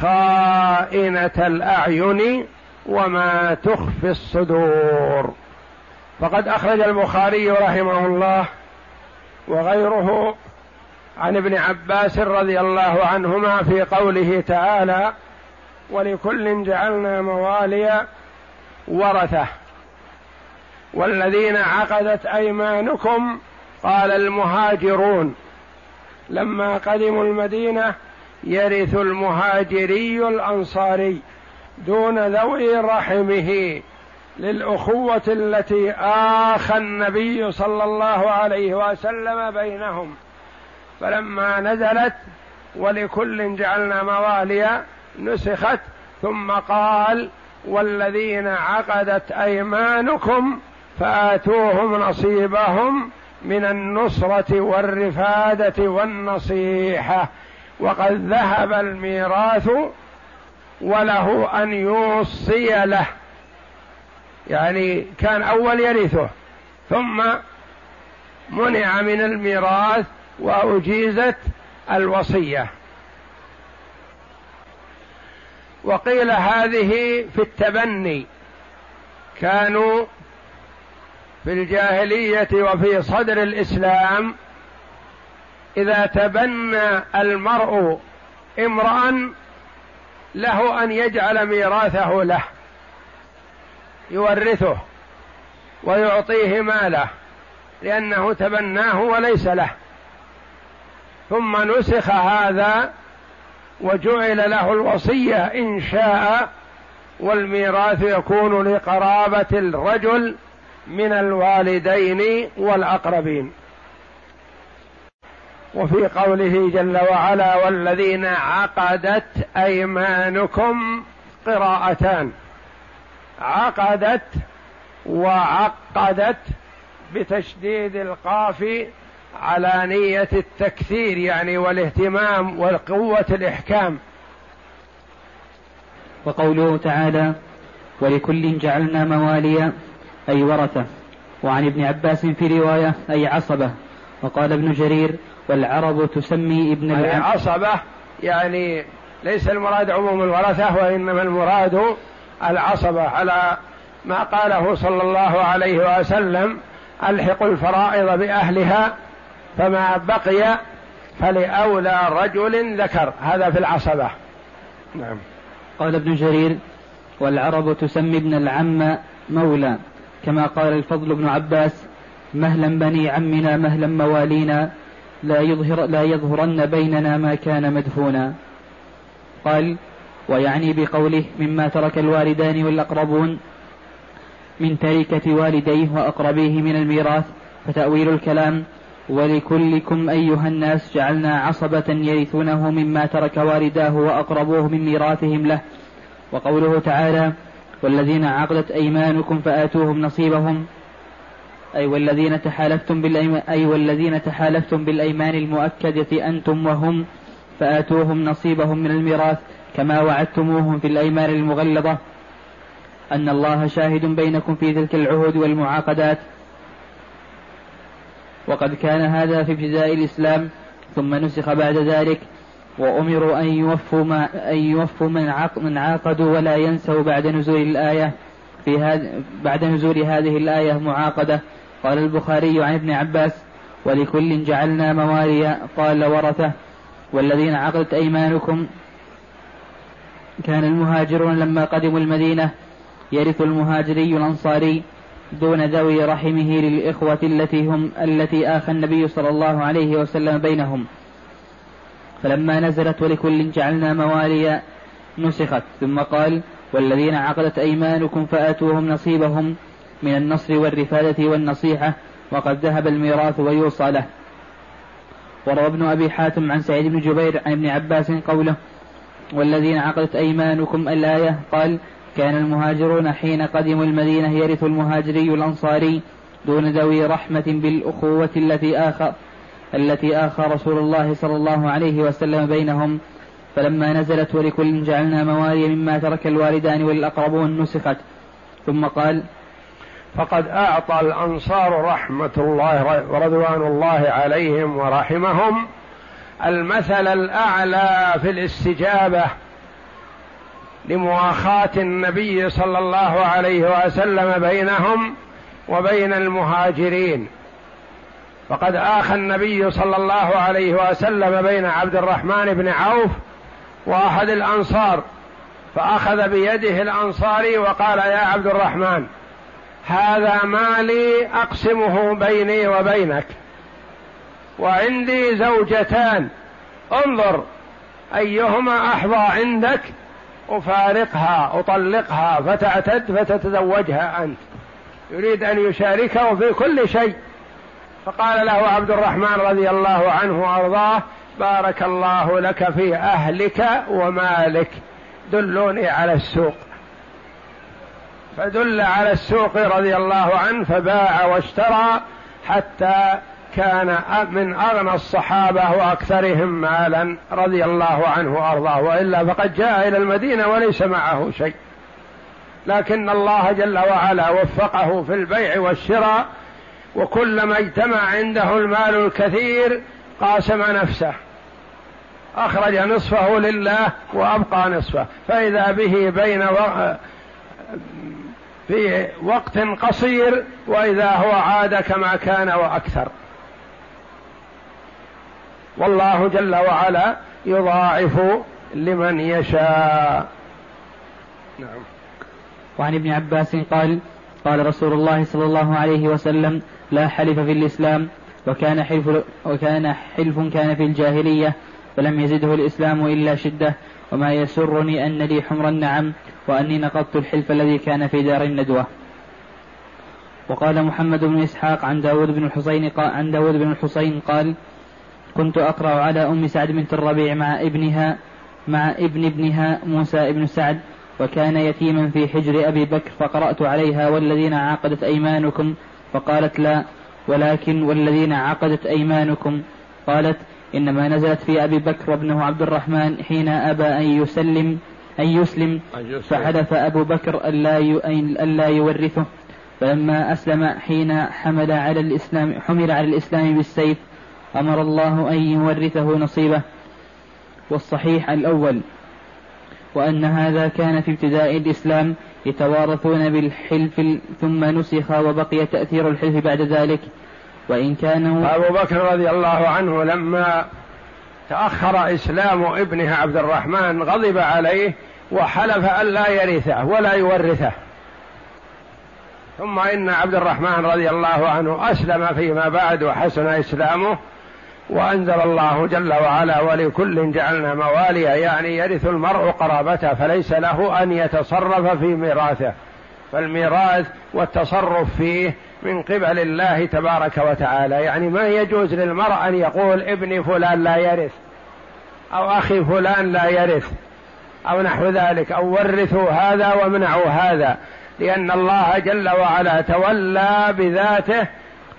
خائنة 0.00 1.30
الأعين 1.38 2.46
وما 2.86 3.54
تخفي 3.54 4.10
الصدور. 4.10 5.34
فقد 6.20 6.48
أخرج 6.48 6.80
البخاري 6.80 7.50
رحمه 7.50 8.06
الله 8.06 8.44
وغيره 9.48 10.36
عن 11.18 11.36
ابن 11.36 11.56
عباس 11.56 12.18
رضي 12.18 12.60
الله 12.60 13.06
عنهما 13.06 13.62
في 13.62 13.82
قوله 13.82 14.44
تعالى 14.46 15.12
ولكل 15.90 16.64
جعلنا 16.64 17.22
موالي 17.22 18.06
ورثة. 18.88 19.46
والذين 20.94 21.56
عقدت 21.56 22.26
أيمانكم 22.26 23.38
قال 23.82 24.12
المهاجرون 24.12 25.34
لما 26.30 26.78
قدموا 26.78 27.24
المدينة 27.24 27.94
يرث 28.44 28.94
المهاجري 28.94 30.28
الأنصاري 30.28 31.20
دون 31.78 32.18
ذوي 32.18 32.76
رحمه 32.76 33.80
للأخوة 34.38 35.22
التي 35.28 35.90
اخى 35.90 36.76
النبي 36.76 37.52
صلى 37.52 37.84
الله 37.84 38.30
عليه 38.30 38.90
وسلم 38.90 39.50
بينهم. 39.50 40.14
فلما 41.00 41.60
نزلت 41.60 42.14
ولكل 42.76 43.56
جعلنا 43.56 44.02
مواليا 44.02 44.84
نسخت 45.18 45.80
ثم 46.22 46.50
قال 46.50 47.28
والذين 47.64 48.46
عقدت 48.46 49.32
أيمانكم 49.32 50.60
فآتوهم 51.00 51.94
نصيبهم 51.94 53.10
من 53.42 53.64
النصرة 53.64 54.60
والرفادة 54.60 55.90
والنصيحة 55.90 57.28
وقد 57.80 58.30
ذهب 58.30 58.72
الميراث 58.72 59.70
وله 60.80 61.62
أن 61.62 61.72
يوصي 61.72 62.84
له. 62.84 63.06
يعني 64.50 65.06
كان 65.18 65.42
أول 65.42 65.80
يرثه 65.80 66.28
ثم 66.90 67.22
منع 68.50 69.02
من 69.02 69.20
الميراث 69.20 70.06
وأجيزت 70.38 71.36
الوصية. 71.90 72.66
وقيل 75.84 76.30
هذه 76.30 77.24
في 77.34 77.42
التبني. 77.42 78.26
كانوا 79.40 80.06
في 81.44 81.52
الجاهلية 81.52 82.48
وفي 82.52 83.02
صدر 83.02 83.42
الإسلام 83.42 84.34
إذا 85.76 86.06
تبنى 86.06 87.02
المرء 87.14 88.00
امرأ 88.58 89.32
له 90.34 90.84
أن 90.84 90.92
يجعل 90.92 91.46
ميراثه 91.46 92.22
له 92.22 92.42
يورثه 94.10 94.76
ويعطيه 95.84 96.60
ماله 96.60 97.08
لأنه 97.82 98.32
تبناه 98.32 99.00
وليس 99.00 99.46
له. 99.46 99.70
ثم 101.30 101.72
نسخ 101.72 102.10
هذا 102.10 102.92
وجعل 103.80 104.50
له 104.50 104.72
الوصية 104.72 105.36
إن 105.36 105.80
شاء 105.80 106.48
والميراث 107.20 108.02
يكون 108.02 108.68
لقرابة 108.74 109.46
الرجل 109.52 110.36
من 110.90 111.12
الوالدين 111.12 112.50
والأقربين. 112.56 113.52
وفي 115.74 116.06
قوله 116.06 116.70
جل 116.70 116.98
وعلا 117.10 117.64
والذين 117.64 118.26
عقدت 118.26 119.48
أيمانكم 119.56 121.04
قراءتان. 121.46 122.32
عقدت 123.40 124.22
وعقدت 125.06 126.36
بتشديد 127.14 127.96
القاف 127.96 128.64
على 129.42 129.82
نية 129.86 130.28
التكثير 130.32 131.18
يعني 131.18 131.58
والاهتمام 131.58 132.60
والقوة 132.60 133.26
الإحكام. 133.30 133.98
وقوله 136.24 136.76
تعالى 136.76 137.34
ولكل 138.00 138.58
جعلنا 138.58 139.04
مواليا 139.04 139.72
أي 140.30 140.42
ورثة 140.42 140.84
وعن 141.42 141.66
ابن 141.66 141.84
عباس 141.84 142.26
في 142.26 142.58
رواية 142.58 142.94
أي 143.10 143.26
عصبة 143.26 143.70
وقال 144.22 144.52
ابن 144.52 144.72
جرير 144.72 145.14
والعرب 145.48 146.10
تسمي 146.10 146.72
ابن 146.72 146.90
العم 146.90 147.22
عصبة 147.22 147.80
يعني 148.22 148.84
ليس 149.24 149.48
المراد 149.48 149.90
عموم 149.90 150.22
الورثة 150.22 150.76
وإنما 150.76 151.22
المراد 151.22 151.80
العصبة 152.50 153.02
على 153.02 153.56
ما 154.04 154.22
قاله 154.22 154.74
صلى 154.74 155.02
الله 155.02 155.40
عليه 155.40 155.98
وسلم 155.98 156.58
ألحقوا 157.08 157.48
الفرائض 157.48 158.18
بأهلها 158.18 158.94
فما 159.58 159.96
بقي 159.96 160.58
فلأولى 161.20 162.08
رجل 162.10 162.82
ذكر. 162.82 163.12
هذا 163.22 163.50
في 163.50 163.58
العصبة. 163.58 164.10
نعم. 164.94 165.18
قال 165.78 165.94
ابن 165.94 166.14
جرير 166.14 166.56
والعرب 167.20 167.78
تسمي 167.78 168.16
ابن 168.16 168.34
العم 168.34 168.98
مولى. 169.30 169.78
كما 170.24 170.46
قال 170.46 170.72
الفضل 170.72 171.14
بن 171.14 171.26
عباس 171.26 171.84
مهلا 172.34 172.78
بني 172.78 173.10
عمنا 173.10 173.56
مهلا 173.56 173.86
موالينا 173.86 174.70
لا 175.22 175.40
يظهر 175.40 175.86
لا 175.86 176.02
يظهرن 176.02 176.66
بيننا 176.66 177.18
ما 177.18 177.34
كان 177.34 177.74
مدفونا. 177.74 178.34
قال 179.44 179.76
ويعني 180.28 180.72
بقوله 180.72 181.24
مما 181.40 181.68
ترك 181.68 181.98
الوالدان 181.98 182.64
والأقربون 182.64 183.38
من 184.60 184.78
تركة 184.78 185.34
والديه 185.34 185.88
وأقربيه 185.94 186.62
من 186.62 186.76
الميراث 186.76 187.24
فتأويل 187.66 188.08
الكلام 188.08 188.64
ولكلكم 189.08 190.10
أيها 190.10 190.48
الناس 190.48 190.94
جعلنا 190.94 191.40
عصبة 191.40 191.84
يرثونه 191.88 192.70
مما 192.70 193.06
ترك 193.06 193.36
والداه 193.36 193.96
وأقربوه 193.96 194.68
من 194.68 194.84
ميراثهم 194.84 195.46
له. 195.46 195.60
وقوله 196.32 196.78
تعالى 196.78 197.32
والذين 197.82 198.24
عقدت 198.24 198.70
أيمانكم 198.70 199.38
فآتوهم 199.38 200.00
نصيبهم. 200.00 200.66
أي 201.76 201.86
والذين 201.86 202.42
تحالفتم 202.42 203.02
بالأيمان 203.02 203.42
أي 203.48 203.66
والذين 203.66 204.22
تحالفتم 204.22 204.84
بالأيمان 204.84 205.34
المؤكدة 205.34 206.28
أنتم 206.28 206.66
وهم 206.66 207.04
فآتوهم 207.60 208.24
نصيبهم 208.24 208.78
من 208.78 208.90
الميراث 208.90 209.38
كما 209.76 210.00
وعدتموهم 210.00 210.78
في 210.78 210.86
الأيمان 210.86 211.30
المغلظة. 211.30 211.98
أن 213.12 213.28
الله 213.28 213.66
شاهد 213.66 214.06
بينكم 214.06 214.54
في 214.54 214.72
تلك 214.72 214.94
العهود 214.94 215.36
والمعاقدات. 215.36 216.18
وقد 218.48 218.74
كان 218.74 219.00
هذا 219.00 219.44
في 219.44 219.52
ابتداء 219.52 219.94
الإسلام 219.94 220.48
ثم 220.94 221.14
نسخ 221.14 221.52
بعد 221.52 221.76
ذلك 221.76 222.20
وأمروا 222.80 223.40
أن 223.40 223.48
يوفوا 223.48 224.04
ما 224.04 224.50
أن 224.52 224.56
يوفوا 224.56 225.08
من 225.08 225.32
من 225.56 225.78
عاقدوا 225.78 226.36
ولا 226.36 226.56
ينسوا 226.56 227.02
بعد 227.02 227.26
نزول 227.26 227.62
الآية 227.62 228.12
في 228.64 228.78
هذا 228.78 229.22
بعد 229.44 229.64
نزول 229.64 229.98
هذه 229.98 230.36
الآية 230.36 230.78
معاقدة. 230.78 231.40
قال 231.82 231.98
البخاري 231.98 232.62
عن 232.62 232.74
ابن 232.74 232.90
عباس 232.90 233.32
ولكل 233.84 234.44
جعلنا 234.44 234.92
مواليا 234.92 235.58
قال 235.76 236.04
ورثة 236.04 236.52
والذين 237.12 237.54
عقدت 237.54 237.94
أيمانكم 237.94 238.66
كان 240.44 240.64
المهاجرون 240.64 241.38
لما 241.38 241.64
قدموا 241.64 241.98
المدينة 241.98 242.50
يرث 243.12 243.40
المهاجري 243.40 244.16
الأنصاري 244.16 244.82
دون 245.40 245.64
ذوي 245.64 246.04
رحمه 246.04 246.60
للإخوة 246.60 247.18
التي 247.22 247.66
هم 247.66 247.90
التي 248.02 248.48
آخى 248.48 248.72
النبي 248.72 249.08
صلى 249.08 249.28
الله 249.28 249.62
عليه 249.62 249.96
وسلم 249.96 250.38
بينهم. 250.38 250.86
فلما 252.22 252.60
نزلت 252.60 253.02
ولكل 253.02 253.50
جعلنا 253.50 253.94
مواليا 253.94 254.62
نسخت. 255.18 255.62
ثم 255.80 256.00
قال 256.00 256.42
والذين 256.72 257.14
عقدت 257.14 257.58
أيمانكم 257.58 258.26
فآتوهم 258.26 258.88
نصيبهم 258.88 259.54
من 260.02 260.16
النصر 260.16 260.58
والرفادة 260.58 261.24
والنصيحة 261.24 261.92
وقد 262.30 262.66
ذهب 262.66 262.86
الميراث 262.86 263.40
ويوصى 263.40 263.90
له. 263.90 264.04
وروى 265.46 265.66
ابن 265.66 265.82
أبي 265.82 266.10
حاتم 266.10 266.52
عن 266.52 266.60
سعيد 266.60 266.86
بن 266.86 267.00
جبير 267.00 267.40
عن 267.46 267.52
ابن 267.52 267.66
عباس 267.66 268.10
قوله 268.10 268.54
والذين 269.32 269.78
عقدت 269.78 270.16
أيمانكم 270.16 270.88
الآية 270.88 271.40
قال 271.52 271.78
كان 272.16 272.36
المهاجرون 272.36 273.12
حين 273.12 273.42
قدموا 273.42 273.84
المدينة 273.84 274.32
يرث 274.32 274.64
المهاجري 274.64 275.34
الأنصاري 275.34 276.00
دون 276.46 276.70
ذوي 276.70 277.06
رحمة 277.06 277.44
بالأخوة 277.46 278.30
التي 278.36 278.78
آخى 278.78 279.12
التي 279.74 280.16
آخى 280.16 280.42
رسول 280.42 280.78
الله 280.78 281.14
صلى 281.14 281.36
الله 281.36 281.70
عليه 281.70 282.02
وسلم 282.02 282.46
بينهم 282.46 283.00
فلما 283.56 283.92
نزلت 283.92 284.34
ولكل 284.34 284.84
جعلنا 284.84 285.24
موالي 285.24 285.68
مما 285.68 285.98
ترك 285.98 286.26
الوالدان 286.26 286.82
والأقربون 286.82 287.60
نسخت. 287.60 287.96
ثم 288.66 288.86
قال 288.86 289.22
فقد 290.16 290.48
أعطى 290.48 291.00
الأنصار 291.00 291.84
رحمة 291.84 292.30
الله 292.36 293.04
ورضوان 293.10 293.62
الله 293.62 294.08
عليهم 294.08 294.76
ورحمهم 294.76 295.66
المثل 296.46 297.06
الأعلى 297.06 298.14
في 298.22 298.30
الاستجابة 298.30 299.24
لمؤاخاة 300.88 301.70
النبي 301.76 302.50
صلى 302.50 302.78
الله 302.78 303.20
عليه 303.20 303.86
وسلم 303.86 304.48
بينهم 304.48 305.14
وبين 305.68 306.12
المهاجرين. 306.12 307.28
فقد 308.50 308.74
آخى 308.74 309.14
النبي 309.14 309.70
صلى 309.70 309.96
الله 309.96 310.36
عليه 310.36 310.90
وسلم 310.90 311.42
بين 311.42 311.64
عبد 311.64 311.96
الرحمن 311.96 312.54
بن 312.54 312.68
عوف 312.68 313.10
وأحد 313.86 314.28
الأنصار 314.28 315.02
فأخذ 315.74 316.28
بيده 316.28 316.82
الأنصاري 316.82 317.58
وقال 317.58 317.98
يا 317.98 318.18
عبد 318.18 318.46
الرحمن 318.46 319.06
هذا 319.86 320.40
مالي 320.44 321.26
أقسمه 321.34 322.14
بيني 322.14 322.68
وبينك 322.68 323.26
وعندي 324.58 325.36
زوجتان 325.36 326.28
انظر 327.06 327.44
أيهما 328.16 328.86
أحظى 328.86 329.16
عندك 329.16 329.80
أفارقها 330.48 331.52
أطلقها 331.54 332.40
فتعتد 332.46 333.16
فتتزوجها 333.16 334.24
أنت 334.24 334.38
يريد 335.10 335.44
أن 335.44 335.58
يشاركه 335.58 336.34
في 336.34 336.52
كل 336.52 336.88
شيء. 336.88 337.14
فقال 338.10 338.46
له 338.46 338.52
عبد 338.52 338.90
الرحمن 338.90 339.40
رضي 339.40 339.70
الله 339.70 340.10
عنه 340.10 340.42
وأرضاه 340.42 341.02
بارك 341.38 341.82
الله 341.82 342.40
لك 342.40 342.70
في 342.70 342.96
أهلك 342.96 343.66
ومالك 343.90 344.70
دلوني 345.32 345.88
على 345.88 346.12
السوق. 346.12 346.54
فدل 348.36 348.80
على 348.80 349.12
السوق 349.12 349.76
رضي 349.76 349.96
الله 349.96 350.38
عنه 350.46 350.64
فباع 350.64 351.24
واشترى 351.26 352.00
حتى 352.48 353.18
كان 353.56 353.98
من 354.30 354.54
أغنى 354.54 354.94
الصحابة 354.94 355.70
وأكثرهم 355.70 356.48
مالا 356.48 357.16
رضي 357.32 357.64
الله 357.64 358.08
عنه 358.16 358.38
وأرضاه. 358.38 358.80
وإلا 358.80 359.24
فقد 359.24 359.54
جاء 359.54 359.88
إلى 359.88 359.96
المدينة 359.96 360.48
وليس 360.48 360.82
معه 360.82 361.30
شيء. 361.30 361.54
لكن 362.66 363.10
الله 363.10 363.52
جل 363.52 363.78
وعلا 363.78 364.30
وفقه 364.30 365.02
في 365.02 365.14
البيع 365.14 365.60
والشراء 365.60 366.26
وكلما 366.96 367.58
اجتمع 367.58 368.00
عنده 368.00 368.58
المال 368.58 368.94
الكثير 368.94 369.80
قاسم 370.20 370.62
نفسه. 370.62 371.12
أخرج 372.36 372.76
نصفه 372.76 373.38
لله 373.38 373.88
وأبقى 374.12 374.70
نصفه. 374.70 375.06
فإذا 375.28 375.72
به 375.72 376.10
بين 376.10 376.46
في 378.68 379.08
وقت 379.22 379.58
قصير 379.58 380.44
وإذا 380.66 381.10
هو 381.10 381.30
عاد 381.30 381.74
كما 381.74 382.16
كان 382.16 382.48
وأكثر. 382.48 383.08
والله 385.78 386.28
جل 386.28 386.54
وعلا 386.54 387.16
يضاعف 387.46 388.20
لمن 388.74 389.20
يشاء. 389.20 390.28
نعم. 391.58 391.80
وعن 392.78 392.94
ابن 392.94 393.10
عباس 393.10 393.56
قال 393.56 393.98
قال 394.44 394.66
رسول 394.66 394.92
الله 394.92 395.24
صلى 395.24 395.44
الله 395.44 395.76
عليه 395.76 396.08
وسلم 396.08 396.62
لا 396.92 397.08
حلف 397.08 397.38
في 397.38 397.52
الإسلام 397.52 398.08
وكان 398.46 398.82
حلف 398.82 399.10
وكان 399.46 399.92
حلف 399.92 400.38
كان 400.38 400.74
في 400.74 400.84
الجاهلية 400.84 401.54
فلم 401.96 402.20
يزده 402.20 402.54
الإسلام 402.54 403.06
إلا 403.06 403.34
شدة. 403.34 403.74
وما 404.12 404.34
يسرني 404.34 405.06
أن 405.06 405.18
لي 405.18 405.42
حمر 405.42 405.68
النعم 405.68 406.12
وأني 406.48 406.78
نقضت 406.78 407.16
الحلف 407.16 407.52
الذي 407.52 407.78
كان 407.78 408.06
في 408.06 408.22
دار 408.22 408.42
الندوة. 408.42 408.86
وقال 410.48 410.84
محمد 410.84 411.24
بن 411.24 411.42
إسحاق 411.42 411.84
عن 411.84 412.00
داود 412.00 412.30
بن 412.30 412.44
الحسين 412.44 412.88
قال 412.88 413.10
عن 413.10 413.30
داود 413.30 413.54
بن 413.54 413.70
الحسين 413.70 414.20
قال 414.20 414.54
كنت 415.34 415.58
أقرأ 415.58 415.90
على 415.90 416.20
أم 416.20 416.46
سعد 416.46 416.72
بنت 416.72 416.94
الربيع 416.94 417.34
مع 417.34 417.60
ابنها 417.60 418.18
مع 418.68 418.90
ابن 418.90 419.24
ابنها 419.24 419.80
موسى 419.86 420.32
بن 420.32 420.46
سعد 420.46 420.80
وكان 421.20 421.56
يتيما 421.56 422.08
في 422.10 422.28
حجر 422.28 422.68
أبي 422.68 422.84
بكر 422.84 423.10
فقرأت 423.18 423.62
عليها 423.62 424.08
والذين 424.08 424.54
عقدت 424.54 425.02
أيمانكم 425.02 425.74
فقالت 426.12 426.58
لا 426.58 426.84
ولكن 427.28 427.82
والذين 427.82 428.32
عقدت 428.32 428.86
أيمانكم 428.86 429.62
قالت 430.06 430.36
إنما 430.74 431.08
نزلت 431.08 431.40
في 431.40 431.64
أبي 431.64 431.78
بكر 431.78 432.10
وابنه 432.10 432.44
عبد 432.44 432.62
الرحمن 432.62 433.22
حين 433.22 433.48
أبى 433.48 433.84
أن 433.84 434.22
يسلم 434.22 434.78
أن 435.18 435.26
يسلم 435.26 435.80
فحلف 436.20 436.74
أبو 436.74 437.04
بكر 437.04 437.40
ألا 438.40 438.68
يورثه. 438.68 439.24
فلما 439.80 440.32
أسلم 440.32 440.64
حين 440.64 441.20
حمل 441.22 441.72
على 441.72 442.00
الإسلام 442.00 442.60
حمل 442.60 442.90
على 442.90 443.08
الإسلام 443.08 443.56
بالسيف 443.56 443.98
أمر 444.56 444.80
الله 444.80 445.30
أن 445.30 445.42
يورثه 445.42 446.18
نصيبه. 446.18 446.60
والصحيح 447.70 448.30
الأول. 448.30 448.80
وأن 449.94 450.24
هذا 450.24 450.68
كان 450.68 451.00
في 451.00 451.10
ابتداء 451.10 451.56
الإسلام 451.56 452.14
يتوارثون 452.46 453.30
بالحلف 453.32 454.00
ثم 454.40 454.64
نسخ 454.64 455.10
وبقي 455.10 455.66
تأثير 455.66 456.08
الحلف 456.08 456.44
بعد 456.44 456.60
ذلك. 456.60 457.00
وإن 457.68 457.94
كانوا 457.94 458.56
أبو 458.56 458.74
بكر 458.74 459.12
رضي 459.12 459.30
الله 459.30 459.68
عنه 459.68 460.04
لما 460.04 460.64
تأخر 461.48 462.14
إسلام 462.14 462.64
ابنه 462.64 463.14
عبد 463.14 463.36
الرحمن 463.36 464.02
غضب 464.02 464.38
عليه 464.38 464.94
وحلف 465.32 466.00
ألا 466.00 466.28
يرثه 466.28 466.84
ولا 466.84 467.12
يورثه. 467.12 467.72
ثم 469.58 469.78
إن 469.78 470.08
عبد 470.08 470.34
الرحمن 470.34 470.84
رضي 470.84 471.10
الله 471.10 471.48
عنه 471.48 471.90
أسلم 471.90 472.26
فيما 472.26 472.68
بعد 472.68 473.02
وحسن 473.02 473.46
إسلامه 473.46 474.18
وأنزل 474.90 475.40
الله 475.40 475.86
جل 475.86 476.12
وعلا 476.12 476.60
ولكل 476.60 477.32
جعلنا 477.32 477.74
موالي 477.74 478.22
يعني 478.22 478.76
يرث 478.76 479.06
المرء 479.06 479.50
قرابته 479.50 480.14
فليس 480.14 480.52
له 480.52 481.02
أن 481.02 481.12
يتصرف 481.12 481.98
في 481.98 482.06
ميراثه. 482.06 482.72
فالميراث 483.32 484.06
والتصرف 484.34 485.16
فيه 485.16 485.54
من 485.82 486.02
قبل 486.02 486.38
الله 486.38 486.86
تبارك 486.86 487.38
وتعالى. 487.38 487.94
يعني 487.94 488.28
ما 488.28 488.48
يجوز 488.48 488.94
للمرء 488.94 489.48
أن 489.48 489.54
يقول 489.54 490.02
ابني 490.02 490.42
فلان 490.42 490.82
لا 490.84 490.96
يرث 490.96 491.32
أو 492.32 492.50
أخي 492.50 492.84
فلان 492.84 493.32
لا 493.32 493.46
يرث 493.48 493.92
أو 494.70 494.82
نحو 494.82 495.08
ذلك 495.08 495.52
أو 495.52 495.72
ورثوا 495.72 496.30
هذا 496.30 496.74
ومنعوا 496.74 497.26
هذا. 497.26 497.76
لأن 498.18 498.50
الله 498.50 498.98
جل 498.98 499.28
وعلا 499.28 499.80
تولى 499.80 500.74
بذاته 500.78 501.46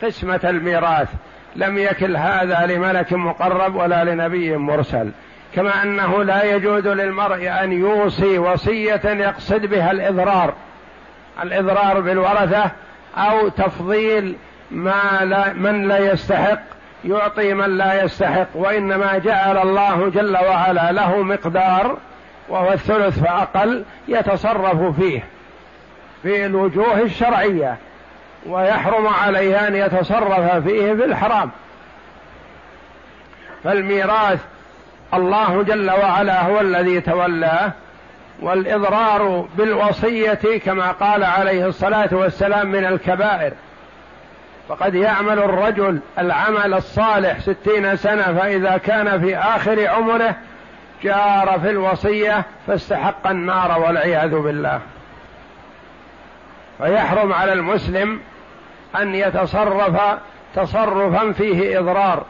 قسمة 0.04 0.40
الميراث. 0.44 1.08
لم 1.56 1.78
يكل 1.78 2.18
هذا 2.18 2.66
لملك 2.66 3.14
مقرب 3.14 3.76
ولا 3.76 4.04
لنبي 4.04 4.58
مرسل. 4.58 5.12
كما 5.56 5.84
أنه 5.84 6.24
لا 6.24 6.44
يجوز 6.44 6.88
للمرء 6.88 7.50
أن 7.64 7.72
يوصي 7.72 8.38
وصية 8.38 9.02
يقصد 9.06 9.66
بها 9.66 9.92
الإضرار. 9.92 10.54
الإضرار 11.44 12.00
بالورثة 12.00 12.72
أو 13.18 13.50
تفضيل 13.50 14.36
ما 14.72 15.20
لا 15.24 15.54
من 15.54 15.88
لا 15.88 15.98
يستحق 15.98 16.60
يعطي 17.06 17.54
من 17.54 17.78
لا 17.78 18.04
يستحق 18.04 18.48
وإنما 18.54 19.18
جعل 19.18 19.58
الله 19.58 20.10
جل 20.10 20.38
وعلا 20.38 20.92
له 20.92 21.22
مقدار 21.24 21.98
وهو 22.50 22.74
الثلث 22.74 23.20
فأقل 23.20 23.84
يتصرف 24.08 25.00
فيه 25.00 25.24
في 26.24 26.46
الوجوه 26.46 27.02
الشرعية. 27.02 27.78
ويحرم 28.46 29.08
عليه 29.08 29.68
أن 29.68 29.76
يتصرف 29.76 30.64
فيه 30.68 30.94
في 30.94 31.06
الحرام. 31.06 31.52
فالميراث 33.64 34.40
الله 35.14 35.64
جل 35.64 35.92
وعلا 35.92 36.42
هو 36.42 36.60
الذي 36.60 37.02
تولاه 37.02 37.72
والإضرار 38.42 39.48
بالوصية 39.58 40.60
كما 40.66 40.92
قال 40.92 41.24
عليه 41.24 41.66
الصلاة 41.66 42.10
والسلام 42.12 42.68
من 42.68 42.86
الكبائر. 42.86 43.54
فقد 44.70 44.96
يعمل 44.96 45.40
الرجل 45.40 46.00
العمل 46.20 46.74
الصالح 46.74 47.40
ستين 47.40 47.96
سنة 47.96 48.24
فإذا 48.24 48.78
كان 48.78 49.22
في 49.22 49.38
آخر 49.38 49.88
عمره 49.88 50.36
جار 51.04 51.60
في 51.62 51.70
الوصية 51.70 52.44
فاستحق 52.68 53.28
النار 53.28 53.80
والعياذ 53.80 54.36
بالله. 54.36 54.80
فيحرم 56.82 57.34
على 57.34 57.54
المسلم 57.54 58.20
أن 58.96 59.16
يتصرف 59.16 60.20
تصرفا 60.56 61.32
فيه 61.32 61.80
إضرار. 61.80 62.26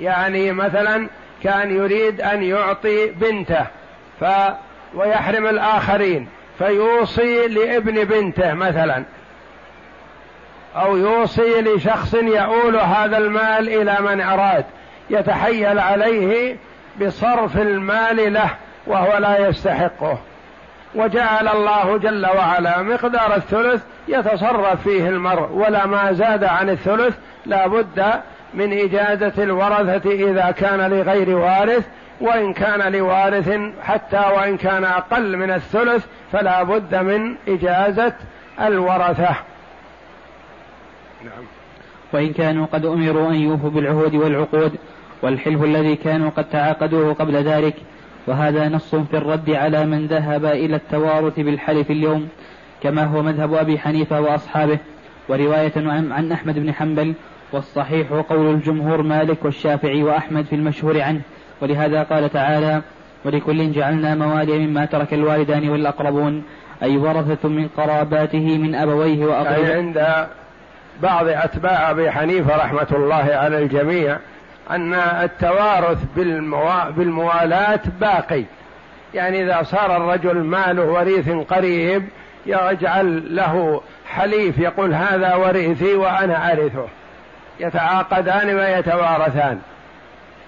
يعني 0.00 0.52
مثلا 0.52 1.08
كان 1.42 1.76
يريد 1.76 2.20
أن 2.20 2.42
يعطي 2.42 3.06
بنته 3.06 3.66
ف 4.20 4.24
ويحرم 4.94 5.46
الآخرين 5.46 6.28
فيوصي 6.58 7.48
لابن 7.48 8.04
بنته 8.04 8.54
مثلا 8.54 9.04
أو 10.76 10.96
يوصي 10.96 11.60
لشخص 11.60 12.14
يؤول 12.14 12.76
هذا 12.76 13.18
المال 13.18 13.68
إلى 13.68 13.96
من 14.00 14.20
أراد. 14.20 14.64
يتحيل 15.10 15.78
عليه 15.78 16.56
بصرف 17.00 17.56
المال 17.56 18.32
له 18.32 18.50
وهو 18.86 19.18
لا 19.18 19.48
يستحقه. 19.48 20.18
وجعل 20.94 21.48
الله 21.48 21.98
جل 21.98 22.26
وعلا 22.26 22.82
مقدار 22.82 23.36
الثلث 23.36 23.82
يتصرف 24.08 24.82
فيه 24.82 25.08
المرء 25.08 25.52
ولا 25.52 25.86
ما 25.86 26.12
زاد 26.12 26.44
عن 26.44 26.70
الثلث 26.70 27.16
لا 27.46 27.66
بد 27.66 28.04
من 28.54 28.72
إجازة 28.72 29.42
الورثة 29.42 30.10
إذا 30.10 30.50
كان 30.50 30.90
لغير 30.90 31.36
وارث 31.36 31.86
وإن 32.20 32.52
كان 32.52 32.92
لوارث 32.92 33.60
حتى 33.82 34.22
وإن 34.36 34.56
كان 34.56 34.84
أقل 34.84 35.36
من 35.36 35.50
الثلث 35.50 36.06
فلا 36.32 36.62
بد 36.62 36.94
من 36.94 37.36
إجازة 37.48 38.12
الورثة. 38.60 39.36
نعم. 41.24 41.44
وإن 42.12 42.32
كانوا 42.32 42.66
قد 42.66 42.84
أمروا 42.84 43.30
أن 43.30 43.34
يوفوا 43.34 43.70
بالعهود 43.70 44.14
والعقود 44.14 44.76
والحلف 45.22 45.62
الذي 45.62 45.96
كانوا 45.96 46.30
قد 46.30 46.44
تعاقدوه 46.44 47.14
قبل 47.14 47.36
ذلك 47.36 47.74
وهذا 48.26 48.68
نص 48.68 48.94
في 48.94 49.16
الرد 49.16 49.50
على 49.50 49.86
من 49.86 50.06
ذهب 50.06 50.44
إلى 50.44 50.76
التوارث 50.76 51.40
بالحلف 51.40 51.90
اليوم 51.90 52.28
كما 52.82 53.04
هو 53.04 53.22
مذهب 53.22 53.54
أبي 53.54 53.78
حنيفة 53.78 54.20
وأصحابه 54.20 54.78
ورواية 55.28 55.72
عن 55.76 56.32
أحمد 56.32 56.58
بن 56.58 56.72
حنبل 56.72 57.14
والصحيح 57.52 58.12
قول 58.12 58.54
الجمهور 58.54 59.02
مالك 59.02 59.44
والشافعي 59.44 60.02
وأحمد 60.02 60.44
في 60.44 60.54
المشهور 60.54 61.00
عنه. 61.00 61.20
ولهذا 61.62 62.02
قال 62.02 62.30
تعالى 62.30 62.82
ولكل 63.24 63.72
جعلنا 63.72 64.14
موالي 64.14 64.66
مما 64.66 64.84
ترك 64.84 65.14
الوالدان 65.14 65.68
والأقربون 65.68 66.42
أي 66.82 66.96
ورثة 66.96 67.48
من 67.48 67.68
قراباته 67.68 68.58
من 68.58 68.74
أبويه 68.74 69.26
وأقربائه 69.26 69.68
يعني 69.68 69.74
عند 69.74 70.26
بعض 71.02 71.28
أتباع 71.28 71.90
أبي 71.90 72.10
حنيفة 72.10 72.56
رحمة 72.56 72.86
الله 72.92 73.34
على 73.34 73.58
الجميع 73.58 74.18
أن 74.70 74.94
التوارث 74.94 75.98
بالموا... 76.16 76.90
بالموالاة 76.90 77.80
باقي. 78.00 78.44
يعني 79.14 79.42
إذا 79.42 79.62
صار 79.62 79.96
الرجل 79.96 80.36
ماله 80.36 80.84
وريث 80.84 81.30
قريب 81.30 82.08
يجعل 82.46 83.36
له 83.36 83.82
حليف 84.06 84.58
يقول 84.58 84.94
هذا 84.94 85.34
وريثي 85.34 85.94
وأنا 85.94 86.52
أرثه. 86.52 86.86
يتعاقدان 87.60 88.54
ويتوارثان. 88.54 89.60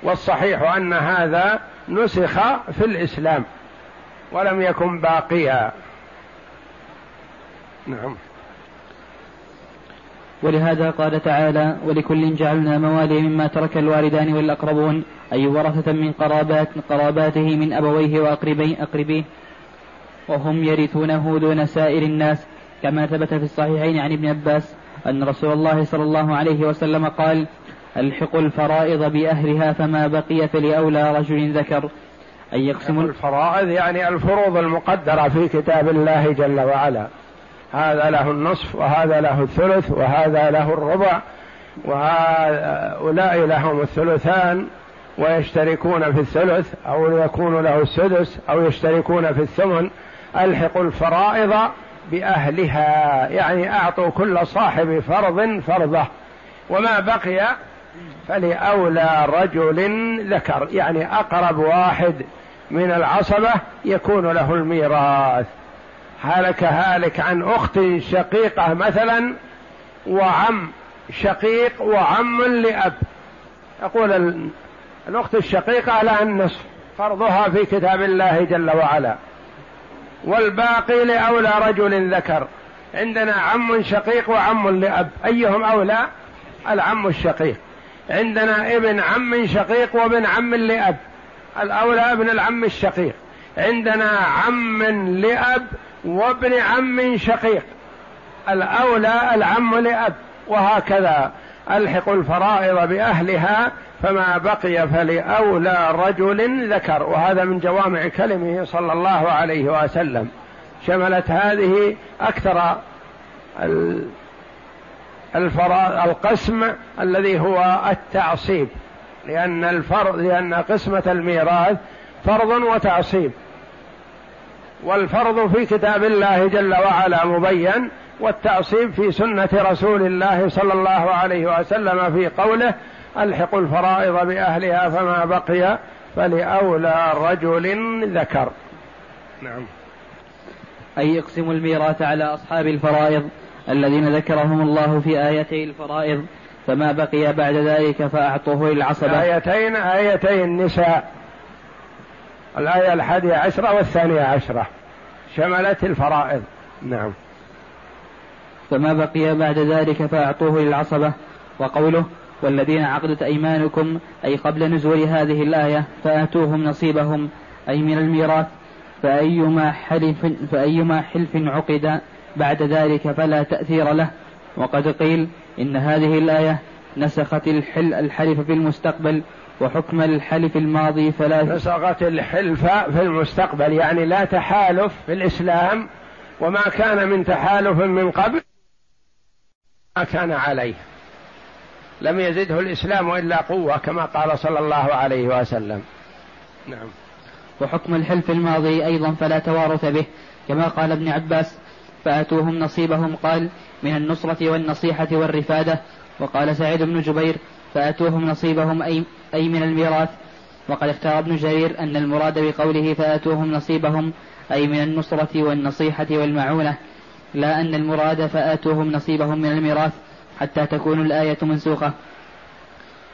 والصحيح 0.02 0.74
أن 0.76 0.92
هذا 0.92 1.60
نسخ 1.88 2.32
في 2.72 2.84
الإسلام 2.84 3.44
ولم 4.32 4.62
يكن 4.62 5.00
باقيا. 5.00 5.72
نعم. 7.86 8.16
ولهذا 10.42 10.90
قال 10.90 11.22
تعالى 11.22 11.76
ولكل 11.86 12.34
جعلنا 12.34 12.78
موالي 12.78 13.22
مما 13.22 13.46
ترك 13.46 13.76
الوالدان 13.76 14.34
والأقربون. 14.34 15.04
أي 15.32 15.46
ورثة 15.46 15.92
من 15.92 16.12
قرابات 16.12 16.68
قراباته 16.90 17.56
من 17.56 17.72
أبويه 17.72 18.20
وأقربيه 18.20 18.82
أقربيه. 18.82 19.22
وهم 20.28 20.64
يرثونه 20.64 21.38
دون 21.38 21.66
سائر 21.66 22.02
الناس. 22.02 22.46
كما 22.82 23.06
ثبت 23.06 23.34
في 23.34 23.44
الصحيحين 23.44 23.98
عن 23.98 24.12
ابن 24.12 24.28
عباس 24.28 24.76
أن 25.06 25.24
رسول 25.24 25.52
الله 25.52 25.84
صلى 25.84 26.02
الله 26.02 26.36
عليه 26.36 26.66
وسلم 26.68 27.06
قال 27.06 27.46
الحقوا 27.96 28.40
الفرائض 28.40 29.12
بأهلها 29.12 29.72
فما 29.72 30.06
بقي 30.06 30.48
فلأولى 30.48 31.18
رجل 31.18 31.58
ذكر. 31.58 31.90
أن 32.54 32.60
يقسم 32.60 33.00
الفرائض 33.00 33.68
يعني 33.68 34.08
الفروض 34.08 34.56
المقدرة 34.56 35.28
في 35.28 35.48
كتاب 35.48 35.88
الله 35.88 36.32
جل 36.32 36.60
وعلا. 36.60 37.08
هذا 37.76 38.10
له 38.10 38.30
النصف 38.30 38.74
وهذا 38.74 39.20
له 39.20 39.42
الثلث 39.42 39.90
وهذا 39.90 40.50
له 40.50 40.72
الربع 40.72 41.20
وهؤلاء 41.84 43.38
لهم 43.38 43.80
الثلثان 43.80 44.66
ويشتركون 45.18 46.12
في 46.12 46.20
الثلث 46.20 46.74
أو 46.86 47.18
يكون 47.18 47.62
له 47.62 47.82
السدس 47.82 48.38
أو 48.50 48.66
يشتركون 48.66 49.32
في 49.32 49.40
الثمن. 49.40 49.90
ألحقوا 50.36 50.82
الفرائض 50.82 51.54
بأهلها 52.10 53.28
يعني 53.28 53.72
أعطوا 53.72 54.10
كل 54.10 54.46
صاحب 54.46 55.00
فرض 55.08 55.60
فرضه. 55.60 56.04
وما 56.70 57.00
بقي 57.00 57.48
فلأولى 58.28 59.26
رجل 59.28 59.80
ذكر 60.34 60.68
يعني 60.72 61.14
أقرب 61.14 61.58
واحد 61.58 62.14
من 62.70 62.90
العصبة 62.90 63.50
يكون 63.84 64.32
له 64.32 64.54
الميراث. 64.54 65.46
هلك 66.22 66.64
هالك 66.64 67.20
عن 67.20 67.42
أخت 67.42 67.80
شقيقة 67.98 68.74
مثلا 68.74 69.34
وعم 70.06 70.70
شقيق 71.10 71.82
وعم 71.82 72.42
لأب. 72.42 72.94
يقول 73.82 74.40
الأخت 75.08 75.34
الشقيقة 75.34 76.02
لها 76.02 76.22
النصف 76.22 76.60
فرضها 76.98 77.48
في 77.48 77.64
كتاب 77.64 78.02
الله 78.02 78.44
جل 78.44 78.70
وعلا. 78.70 79.16
والباقي 80.24 81.04
لأولى 81.04 81.52
رجل 81.66 82.14
ذكر. 82.14 82.46
عندنا 82.94 83.32
عم 83.32 83.82
شقيق 83.82 84.30
وعم 84.30 84.80
لأب. 84.80 85.10
أيهم 85.24 85.64
أولى؟ 85.64 85.98
العم 86.68 87.06
الشقيق. 87.06 87.56
عندنا 88.10 88.76
ابن 88.76 89.00
عم 89.00 89.46
شقيق 89.46 89.96
وابن 89.96 90.26
عم 90.26 90.54
لأب. 90.54 90.96
الأولى 91.62 92.12
ابن 92.12 92.30
العم 92.30 92.64
الشقيق. 92.64 93.14
عندنا 93.58 94.10
عم 94.46 94.82
لأب 95.20 95.66
وابن 96.06 96.54
عم 96.54 97.16
شقيق. 97.16 97.62
الأولى 98.48 99.34
العم 99.34 99.78
لأب 99.78 100.14
وهكذا 100.48 101.32
ألحق 101.70 102.08
الفرائض 102.08 102.88
بأهلها 102.88 103.72
فما 104.02 104.38
بقي 104.38 104.88
فلأولى 104.88 105.88
رجل 105.90 106.72
ذكر. 106.74 107.02
وهذا 107.02 107.44
من 107.44 107.58
جوامع 107.58 108.08
كلمه 108.08 108.64
صلى 108.64 108.92
الله 108.92 109.30
عليه 109.30 109.82
وسلم. 109.82 110.28
شملت 110.86 111.30
هذه 111.30 111.96
أكثر 112.20 112.76
القسم 116.04 116.72
الذي 117.00 117.40
هو 117.40 117.80
التعصيب 117.90 118.68
لأن 119.26 119.64
الفرض 119.64 120.18
لأن 120.18 120.54
قسمة 120.54 121.02
الميراث 121.06 121.76
فرض 122.24 122.50
وتعصيب. 122.50 123.30
والفرض 124.84 125.52
في 125.54 125.66
كتاب 125.66 126.04
الله 126.04 126.46
جل 126.46 126.74
وعلا 126.74 127.26
مبين 127.26 127.90
والتعصيب 128.20 128.90
في 128.90 129.12
سنة 129.12 129.48
رسول 129.54 130.06
الله 130.06 130.48
صلى 130.48 130.72
الله 130.72 130.90
عليه 130.90 131.58
وسلم 131.60 132.14
في 132.14 132.42
قوله 132.42 132.74
ألحقوا 133.18 133.60
الفرائض 133.60 134.26
بأهلها 134.26 134.88
فما 134.88 135.24
بقي 135.24 135.78
فلأولى 136.16 137.12
رجل 137.16 137.78
ذكر. 138.18 138.48
نعم. 139.42 139.66
أي 140.98 141.14
يقسم 141.14 141.50
الميراث 141.50 142.02
على 142.02 142.24
أصحاب 142.24 142.66
الفرائض 142.66 143.28
الذين 143.68 144.16
ذكرهم 144.16 144.60
الله 144.60 145.00
في 145.00 145.26
آيتي 145.28 145.64
الفرائض 145.64 146.26
فما 146.66 146.92
بقي 146.92 147.32
بعد 147.32 147.54
ذلك 147.54 148.06
فأعطوه 148.06 148.70
للعصبة. 148.70 149.22
آيتين 149.22 149.76
آيتي 149.76 150.44
النساء. 150.44 151.15
الآية 152.58 152.92
الحادية 152.92 153.34
عشرة 153.34 153.74
والثانية 153.74 154.20
عشرة. 154.20 154.66
شملت 155.36 155.84
الفرائض. 155.84 156.42
نعم. 156.82 157.12
فما 158.70 158.92
بقي 158.92 159.34
بعد 159.34 159.58
ذلك 159.58 160.06
فأعطوه 160.06 160.62
للعصبة. 160.62 161.12
وقوله 161.58 162.04
والذين 162.42 162.84
عقدت 162.84 163.22
أيمانكم 163.22 163.98
أي 164.24 164.36
قبل 164.36 164.74
نزول 164.74 165.02
هذه 165.02 165.42
الآية 165.42 165.84
فآتوهم 166.04 166.64
نصيبهم. 166.64 167.28
أي 167.68 167.82
من 167.82 167.98
الميراث 167.98 168.46
فأيما 169.02 169.72
حلف 169.72 170.26
فأيما 170.52 171.00
حلف 171.00 171.30
عقد 171.36 172.00
بعد 172.36 172.62
ذلك 172.62 173.10
فلا 173.10 173.42
تأثير 173.42 173.92
له. 173.92 174.10
وقد 174.56 174.88
قيل 174.88 175.28
إن 175.58 175.76
هذه 175.76 176.18
الآية 176.18 176.58
نسخت 176.96 177.48
الحل 177.48 177.94
الحلف 177.94 178.40
في 178.40 178.52
المستقبل 178.52 179.22
وحكم 179.60 180.02
الحلف 180.02 180.56
الماضي 180.56 181.12
فلا 181.12 181.42
نسخت 181.42 182.02
الحلف 182.02 182.66
في 182.66 183.02
المستقبل 183.02 183.72
يعني 183.72 184.04
لا 184.04 184.24
تحالف 184.24 184.92
في 185.06 185.12
الإسلام 185.12 185.88
وما 186.40 186.62
كان 186.62 187.08
من 187.08 187.24
تحالف 187.24 187.78
من 187.78 188.10
قبل 188.10 188.42
ما 189.96 190.04
كان 190.04 190.32
عليه. 190.32 190.74
لم 192.00 192.20
يزده 192.20 192.60
الإسلام 192.60 193.14
إلا 193.14 193.36
قوة 193.36 193.76
كما 193.76 194.04
قال 194.04 194.38
صلى 194.38 194.58
الله 194.58 194.94
عليه 194.94 195.40
وسلم. 195.40 195.82
نعم. 196.66 196.88
وحكم 197.60 197.94
الحلف 197.94 198.30
الماضي 198.30 198.86
أيضا 198.86 199.10
فلا 199.12 199.38
توارث 199.38 199.84
به. 199.84 200.04
كما 200.48 200.68
قال 200.68 200.92
ابن 200.92 201.08
عباس 201.08 201.58
فآتوهم 202.04 202.58
نصيبهم 202.58 203.16
قال 203.16 203.48
من 203.82 203.96
النصرة 203.96 204.50
والنصيحة 204.50 205.08
والرفادة 205.12 205.80
وقال 206.20 206.56
سعيد 206.56 206.82
بن 206.82 207.00
جبير 207.00 207.36
فآتوهم 207.74 208.24
نصيبهم 208.24 208.82
أي, 208.82 209.04
أي 209.34 209.48
من 209.48 209.62
الميراث. 209.62 210.08
وقد 210.68 210.88
اختار 210.88 211.18
ابن 211.18 211.36
جرير 211.36 211.78
أن 211.78 211.96
المراد 211.96 212.38
بقوله 212.38 212.94
فآتوهم 212.94 213.52
نصيبهم 213.52 214.12
أي 214.52 214.66
من 214.66 214.82
النصرة 214.82 215.42
والنصيحة 215.42 216.06
والمعونة 216.10 216.76
لا 217.34 217.60
أن 217.60 217.74
المراد 217.74 218.26
فآتوهم 218.26 218.92
نصيبهم 218.92 219.38
من 219.38 219.52
الميراث 219.52 219.92
حتى 220.40 220.66
تكون 220.66 221.00
الآية 221.00 221.38
منسوخة. 221.42 221.92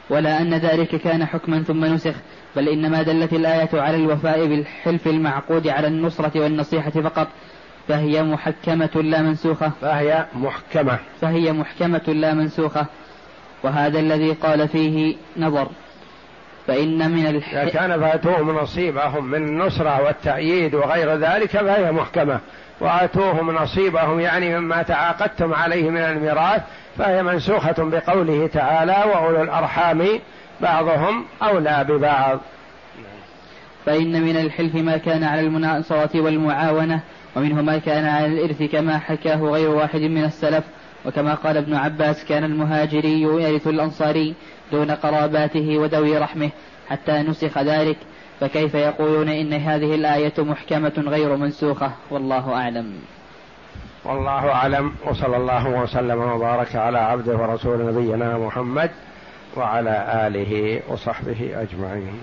ولا 0.09 0.41
أن 0.41 0.53
ذلك 0.53 0.95
كان 0.95 1.25
حكما 1.25 1.63
ثم 1.63 1.85
نسخ 1.85 2.15
بل 2.55 2.69
إنما 2.69 3.03
دلت 3.03 3.33
الآية 3.33 3.81
على 3.81 3.97
الوفاء 3.97 4.47
بالحلف 4.47 5.07
المعقود 5.07 5.67
على 5.67 5.87
النصرة 5.87 6.39
والنصيحة 6.39 6.91
فقط 6.91 7.27
فهي 7.87 8.23
محكمة 8.23 8.89
لا 8.95 9.21
منسوخة. 9.21 9.71
فهي 9.81 10.25
محكمة. 10.35 10.99
فهي 11.21 11.53
محكمة 11.53 12.03
لا 12.07 12.33
منسوخة. 12.33 12.85
وهذا 13.63 13.99
الذي 13.99 14.31
قال 14.31 14.67
فيه 14.67 15.15
نظر. 15.37 15.67
فإن 16.67 17.11
من 17.11 17.27
الح... 17.27 17.55
إذا 17.55 17.69
كان 17.69 18.01
فاتوهم 18.01 18.55
نصيبهم 18.57 19.25
من 19.25 19.47
النصرة 19.47 20.01
والتأييد 20.01 20.75
وغير 20.75 21.15
ذلك 21.15 21.49
فهي 21.49 21.91
محكمة. 21.91 22.39
وآتوهم 22.79 23.51
نصيبهم 23.51 24.19
يعني 24.19 24.59
مما 24.59 24.81
تعاقدتم 24.81 25.53
عليه 25.53 25.89
من 25.89 25.97
الميراث 26.01 26.61
فهي 26.97 27.23
منسوخة 27.23 27.75
بقوله 27.77 28.47
تعالى 28.47 29.03
وأولو 29.13 29.43
الأرحام 29.43 30.07
بعضهم 30.61 31.25
أولى 31.43 31.85
ببعض. 31.89 32.39
فإن 33.85 34.21
من 34.21 34.37
الحلف 34.37 34.75
ما 34.75 34.97
كان 34.97 35.23
على 35.23 35.41
المناصرة 35.41 36.21
والمعاونة 36.21 36.99
ومنه 37.35 37.61
ما 37.61 37.77
كان 37.77 38.05
على 38.05 38.25
الإرث 38.25 38.63
كما 38.63 38.97
حكاه 38.97 39.35
غير 39.35 39.69
واحد 39.69 40.01
من 40.01 40.23
السلف. 40.23 40.63
وكما 41.05 41.33
قال 41.33 41.57
ابن 41.57 41.75
عباس 41.75 42.25
كان 42.25 42.43
المهاجري 42.43 43.21
يرث 43.21 43.67
الأنصاري. 43.67 44.35
دون 44.73 44.91
قراباته 44.91 45.77
وذوي 45.77 46.17
رحمه 46.17 46.49
حتى 46.89 47.11
نسخ 47.11 47.57
ذلك 47.57 47.97
فكيف 48.39 48.75
يقولون 48.75 49.29
إن 49.29 49.53
هذه 49.53 49.95
الآية 49.95 50.33
محكمة 50.37 50.93
غير 50.97 51.35
منسوخة؟ 51.35 51.91
والله 52.11 52.53
أعلم. 52.53 52.93
والله 54.05 54.51
أعلم 54.51 54.91
وصلى 55.05 55.37
الله 55.37 55.81
وسلم 55.81 56.19
وبارك 56.19 56.75
على 56.75 56.97
عبده 56.97 57.37
ورسول 57.37 57.85
نبينا 57.85 58.37
محمد 58.37 58.91
وعلى 59.57 60.27
آله 60.27 60.81
وصحبه 60.89 61.61
أجمعين. 61.61 62.21